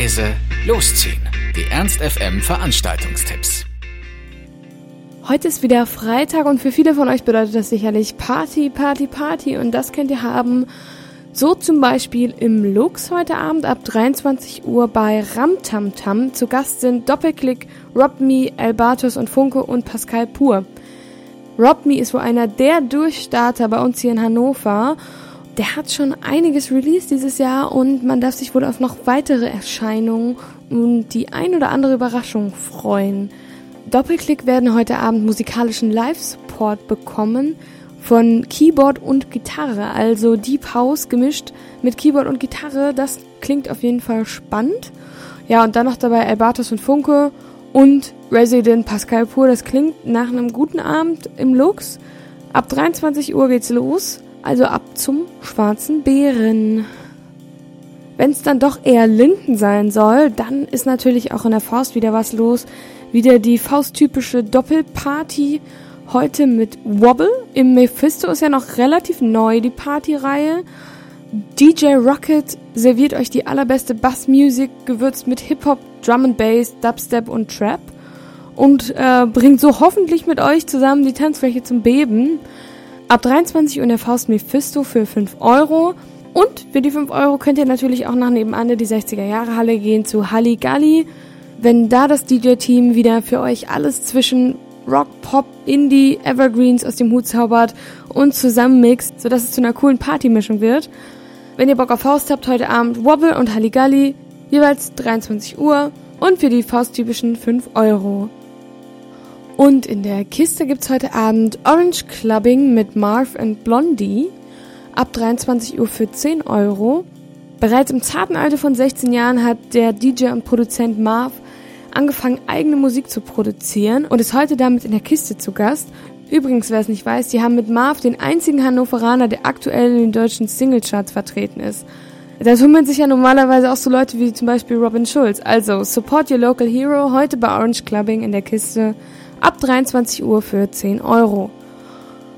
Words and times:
leise, 0.00 0.32
losziehen. 0.66 1.20
Die 1.54 1.70
Ernst 1.70 2.00
FM 2.00 2.40
Veranstaltungstipps. 2.40 3.66
Heute 5.28 5.48
ist 5.48 5.62
wieder 5.62 5.84
Freitag 5.84 6.46
und 6.46 6.58
für 6.58 6.72
viele 6.72 6.94
von 6.94 7.06
euch 7.10 7.24
bedeutet 7.24 7.54
das 7.54 7.68
sicherlich 7.68 8.16
Party, 8.16 8.70
Party, 8.70 9.06
Party 9.06 9.58
und 9.58 9.72
das 9.72 9.92
könnt 9.92 10.10
ihr 10.10 10.22
haben. 10.22 10.64
So 11.34 11.54
zum 11.54 11.82
Beispiel 11.82 12.32
im 12.38 12.72
Lux 12.72 13.10
heute 13.10 13.36
Abend 13.36 13.66
ab 13.66 13.84
23 13.84 14.64
Uhr 14.64 14.88
bei 14.88 15.22
Ramtamtam. 15.36 16.32
Zu 16.32 16.46
Gast 16.46 16.80
sind 16.80 17.06
Doppelklick, 17.06 17.68
Rob 17.94 18.20
Me, 18.20 18.52
Albatos 18.56 19.18
und 19.18 19.28
Funke 19.28 19.62
und 19.62 19.84
Pascal 19.84 20.26
Pur. 20.26 20.64
Rob 21.58 21.84
Me 21.84 21.98
ist 21.98 22.14
wohl 22.14 22.20
einer 22.20 22.48
der 22.48 22.80
Durchstarter 22.80 23.68
bei 23.68 23.82
uns 23.82 24.00
hier 24.00 24.12
in 24.12 24.22
Hannover 24.22 24.96
der 25.56 25.76
hat 25.76 25.90
schon 25.90 26.14
einiges 26.22 26.70
released 26.70 27.10
dieses 27.10 27.38
Jahr 27.38 27.72
und 27.72 28.04
man 28.04 28.20
darf 28.20 28.34
sich 28.34 28.54
wohl 28.54 28.64
auf 28.64 28.80
noch 28.80 28.96
weitere 29.04 29.46
Erscheinungen 29.46 30.36
und 30.70 31.08
die 31.08 31.32
ein 31.32 31.54
oder 31.54 31.70
andere 31.70 31.94
Überraschung 31.94 32.52
freuen. 32.52 33.30
Doppelklick 33.90 34.46
werden 34.46 34.74
heute 34.74 34.98
Abend 34.98 35.26
musikalischen 35.26 35.90
Live-Support 35.90 36.86
bekommen 36.86 37.56
von 38.00 38.48
Keyboard 38.48 39.02
und 39.02 39.30
Gitarre, 39.30 39.90
also 39.90 40.36
Deep 40.36 40.74
House 40.74 41.08
gemischt 41.08 41.52
mit 41.82 41.98
Keyboard 41.98 42.28
und 42.28 42.40
Gitarre. 42.40 42.94
Das 42.94 43.18
klingt 43.40 43.68
auf 43.70 43.82
jeden 43.82 44.00
Fall 44.00 44.26
spannend. 44.26 44.92
Ja, 45.48 45.64
und 45.64 45.74
dann 45.76 45.86
noch 45.86 45.96
dabei 45.96 46.26
Albertus 46.26 46.70
und 46.70 46.80
Funke 46.80 47.32
und 47.72 48.14
Resident 48.30 48.86
Pascal 48.86 49.26
Pur. 49.26 49.48
Das 49.48 49.64
klingt 49.64 50.06
nach 50.06 50.28
einem 50.28 50.52
guten 50.52 50.78
Abend 50.78 51.28
im 51.36 51.54
Lux. 51.54 51.98
Ab 52.52 52.68
23 52.68 53.34
Uhr 53.34 53.48
geht's 53.48 53.70
los. 53.70 54.20
Also 54.42 54.64
ab 54.64 54.82
zum 54.94 55.26
schwarzen 55.42 56.02
Bären. 56.02 56.86
Wenn 58.16 58.30
es 58.32 58.42
dann 58.42 58.58
doch 58.58 58.80
eher 58.84 59.06
Linden 59.06 59.56
sein 59.56 59.90
soll, 59.90 60.30
dann 60.30 60.64
ist 60.64 60.86
natürlich 60.86 61.32
auch 61.32 61.44
in 61.44 61.52
der 61.52 61.60
Faust 61.60 61.94
wieder 61.94 62.12
was 62.12 62.32
los. 62.32 62.66
Wieder 63.12 63.38
die 63.38 63.58
Faust-typische 63.58 64.44
Doppelparty. 64.44 65.60
Heute 66.12 66.46
mit 66.46 66.78
Wobble. 66.84 67.30
Im 67.54 67.74
Mephisto 67.74 68.30
ist 68.30 68.42
ja 68.42 68.48
noch 68.48 68.76
relativ 68.78 69.20
neu 69.20 69.60
die 69.60 69.70
Partyreihe. 69.70 70.64
DJ 71.58 71.94
Rocket 71.94 72.58
serviert 72.74 73.14
euch 73.14 73.30
die 73.30 73.46
allerbeste 73.46 73.94
Bassmusik, 73.94 74.70
gewürzt 74.84 75.26
mit 75.26 75.40
Hip-Hop, 75.40 75.78
Drum 76.04 76.24
and 76.24 76.36
Bass, 76.36 76.74
Dubstep 76.80 77.28
und 77.28 77.56
Trap. 77.56 77.80
Und 78.56 78.94
äh, 78.96 79.26
bringt 79.26 79.60
so 79.60 79.80
hoffentlich 79.80 80.26
mit 80.26 80.40
euch 80.40 80.66
zusammen 80.66 81.04
die 81.04 81.12
Tanzfläche 81.12 81.62
zum 81.62 81.82
Beben. 81.82 82.40
Ab 83.10 83.22
23 83.22 83.78
Uhr 83.78 83.82
in 83.82 83.88
der 83.88 83.98
Faust 83.98 84.28
Mephisto 84.28 84.84
für 84.84 85.04
5 85.04 85.38
Euro. 85.40 85.94
Und 86.32 86.64
für 86.70 86.80
die 86.80 86.92
5 86.92 87.10
Euro 87.10 87.38
könnt 87.38 87.58
ihr 87.58 87.66
natürlich 87.66 88.06
auch 88.06 88.14
nach 88.14 88.30
nebenan 88.30 88.70
in 88.70 88.78
die 88.78 88.86
60er 88.86 89.24
Jahre 89.24 89.56
Halle 89.56 89.80
gehen 89.80 90.04
zu 90.04 90.30
Halligalli. 90.30 91.08
Wenn 91.60 91.88
da 91.88 92.06
das 92.06 92.24
DJ-Team 92.24 92.94
wieder 92.94 93.20
für 93.20 93.40
euch 93.40 93.68
alles 93.68 94.04
zwischen 94.04 94.54
Rock, 94.86 95.08
Pop, 95.22 95.44
Indie, 95.66 96.20
Evergreens 96.22 96.84
aus 96.84 96.94
dem 96.94 97.10
Hut 97.10 97.26
zaubert 97.26 97.74
und 98.10 98.32
zusammenmixt, 98.32 99.20
sodass 99.20 99.42
es 99.42 99.50
zu 99.50 99.60
einer 99.60 99.72
coolen 99.72 99.98
Partymischung 99.98 100.60
wird. 100.60 100.88
Wenn 101.56 101.68
ihr 101.68 101.74
Bock 101.74 101.90
auf 101.90 102.02
Faust 102.02 102.30
habt, 102.30 102.46
heute 102.46 102.68
Abend 102.68 103.04
Wobble 103.04 103.36
und 103.36 103.52
Halligalli, 103.52 104.14
jeweils 104.52 104.94
23 104.94 105.58
Uhr 105.58 105.90
und 106.20 106.38
für 106.38 106.48
die 106.48 106.62
Faust-typischen 106.62 107.34
5 107.34 107.70
Euro. 107.74 108.30
Und 109.60 109.84
in 109.84 110.02
der 110.02 110.24
Kiste 110.24 110.64
gibt's 110.64 110.88
heute 110.88 111.12
Abend 111.12 111.58
Orange 111.64 112.06
Clubbing 112.06 112.72
mit 112.72 112.96
Marv 112.96 113.36
and 113.38 113.62
Blondie 113.62 114.28
ab 114.94 115.12
23 115.12 115.78
Uhr 115.78 115.86
für 115.86 116.10
10 116.10 116.40
Euro. 116.46 117.04
Bereits 117.60 117.90
im 117.90 118.00
zarten 118.00 118.36
Alter 118.36 118.56
von 118.56 118.74
16 118.74 119.12
Jahren 119.12 119.44
hat 119.44 119.58
der 119.74 119.92
DJ 119.92 120.28
und 120.28 120.46
Produzent 120.46 120.98
Marv 120.98 121.32
angefangen, 121.92 122.40
eigene 122.46 122.76
Musik 122.76 123.10
zu 123.10 123.20
produzieren 123.20 124.06
und 124.06 124.18
ist 124.18 124.32
heute 124.32 124.56
damit 124.56 124.86
in 124.86 124.92
der 124.92 125.00
Kiste 125.00 125.36
zu 125.36 125.52
Gast. 125.52 125.88
Übrigens, 126.30 126.70
wer 126.70 126.80
es 126.80 126.88
nicht 126.88 127.04
weiß, 127.04 127.28
die 127.28 127.42
haben 127.42 127.54
mit 127.54 127.68
Marv 127.68 128.00
den 128.00 128.18
einzigen 128.18 128.64
Hannoveraner, 128.64 129.28
der 129.28 129.44
aktuell 129.44 129.90
in 129.90 129.98
den 129.98 130.12
deutschen 130.12 130.48
Singlecharts 130.48 131.12
vertreten 131.12 131.60
ist. 131.60 131.84
Da 132.38 132.56
tummeln 132.56 132.86
sich 132.86 132.96
ja 132.96 133.06
normalerweise 133.06 133.70
auch 133.70 133.76
so 133.76 133.90
Leute 133.90 134.18
wie 134.18 134.32
zum 134.32 134.46
Beispiel 134.46 134.78
Robin 134.78 135.04
Schulz. 135.04 135.38
Also, 135.44 135.84
support 135.84 136.30
your 136.30 136.38
local 136.38 136.66
hero 136.66 137.12
heute 137.12 137.36
bei 137.36 137.48
Orange 137.48 137.84
Clubbing 137.84 138.22
in 138.22 138.32
der 138.32 138.40
Kiste 138.40 138.94
ab 139.40 139.58
23 139.60 140.22
Uhr 140.24 140.42
für 140.42 140.70
10 140.70 141.00
Euro. 141.00 141.50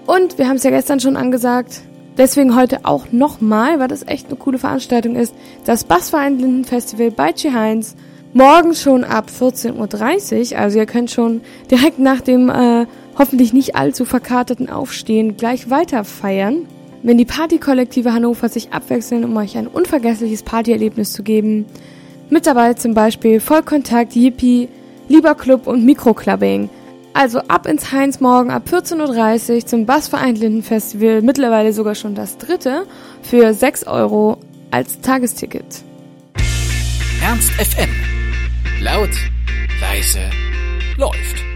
Und 0.06 0.38
wir 0.38 0.48
haben 0.48 0.56
es 0.56 0.64
ja 0.64 0.70
gestern 0.70 1.00
schon 1.00 1.16
angesagt, 1.16 1.82
deswegen 2.16 2.56
heute 2.56 2.80
auch 2.84 3.12
nochmal, 3.12 3.78
weil 3.78 3.88
das 3.88 4.06
echt 4.06 4.26
eine 4.26 4.36
coole 4.36 4.58
Veranstaltung 4.58 5.16
ist, 5.16 5.34
das 5.64 5.84
Bassverein 5.84 6.38
Lindenfestival 6.38 7.10
bei 7.10 7.32
Chi 7.32 7.50
Heinz. 7.52 7.94
Morgen 8.34 8.74
schon 8.74 9.04
ab 9.04 9.26
14.30 9.28 10.52
Uhr, 10.52 10.58
also 10.58 10.78
ihr 10.78 10.86
könnt 10.86 11.10
schon 11.10 11.42
direkt 11.70 11.98
nach 11.98 12.22
dem 12.22 12.48
äh, 12.48 12.86
hoffentlich 13.18 13.52
nicht 13.52 13.76
allzu 13.76 14.04
verkaterten 14.06 14.70
Aufstehen 14.70 15.36
gleich 15.36 15.68
weiter 15.68 16.02
feiern. 16.04 16.66
Wenn 17.02 17.18
die 17.18 17.24
Partykollektive 17.24 18.12
Hannover 18.12 18.48
sich 18.48 18.72
abwechseln, 18.72 19.24
um 19.24 19.36
euch 19.36 19.58
ein 19.58 19.66
unvergessliches 19.66 20.44
Partyerlebnis 20.44 21.12
zu 21.12 21.22
geben. 21.22 21.66
Mit 22.30 22.46
dabei 22.46 22.74
zum 22.74 22.94
Beispiel 22.94 23.40
Vollkontakt, 23.40 24.14
Yippie, 24.14 24.68
Lieber 25.08 25.34
Club 25.34 25.66
und 25.66 25.84
Mikroclubbing. 25.84 26.70
Also 27.14 27.40
ab 27.40 27.66
ins 27.66 27.92
Heinz 27.92 28.20
morgen 28.20 28.50
ab 28.50 28.64
14.30 28.70 29.54
Uhr 29.54 29.66
zum 29.66 29.86
Bassverein 29.86 30.34
Lindenfestival, 30.34 31.20
mittlerweile 31.22 31.72
sogar 31.72 31.94
schon 31.94 32.14
das 32.14 32.38
dritte, 32.38 32.86
für 33.22 33.52
6 33.52 33.86
Euro 33.86 34.38
als 34.70 35.00
Tagesticket. 35.00 35.82
Ernst 37.22 37.52
FM. 37.52 37.90
Laut, 38.80 39.10
leise, 39.80 40.20
läuft. 40.96 41.51